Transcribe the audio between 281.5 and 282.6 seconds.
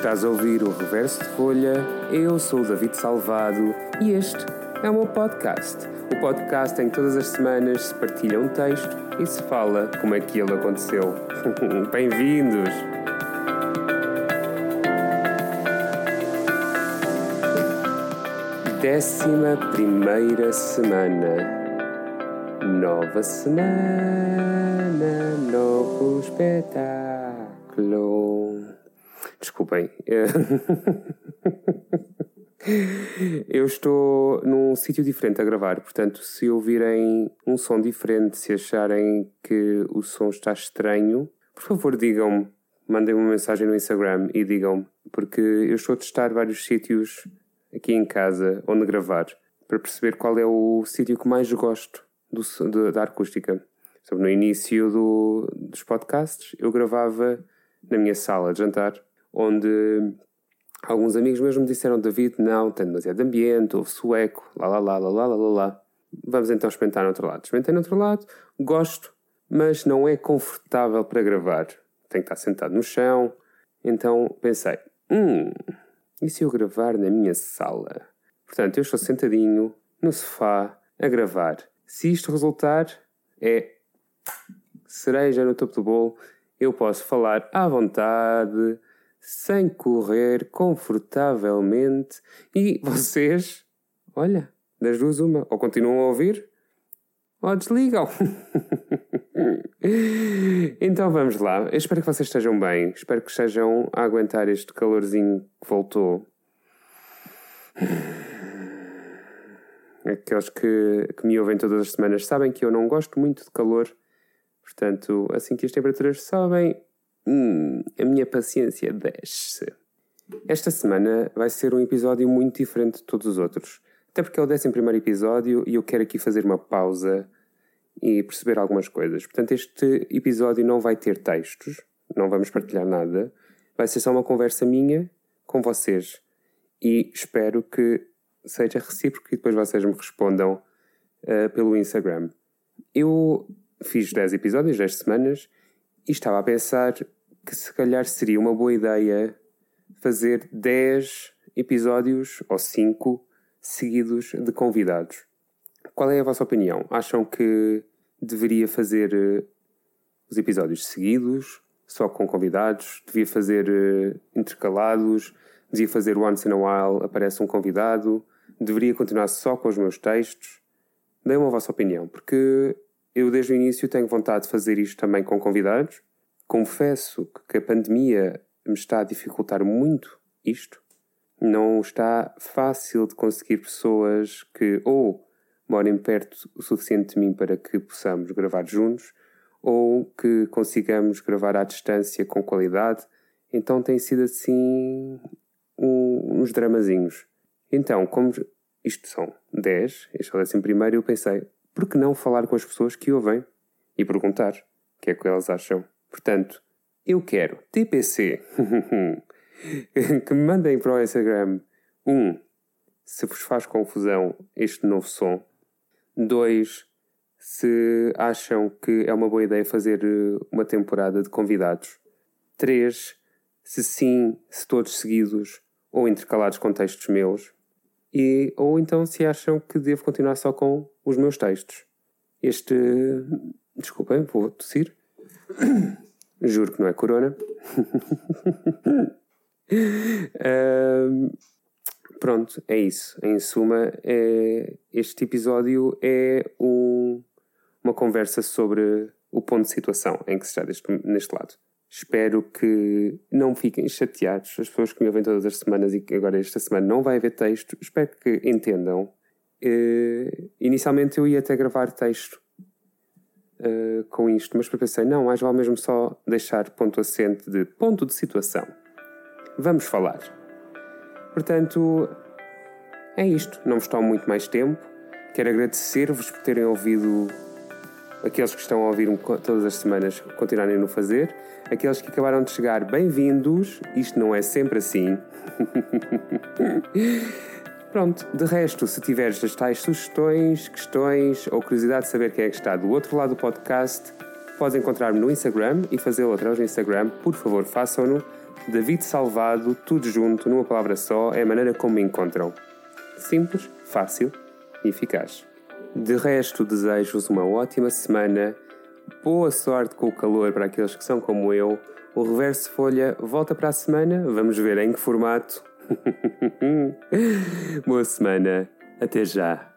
Aqueles que acabaram de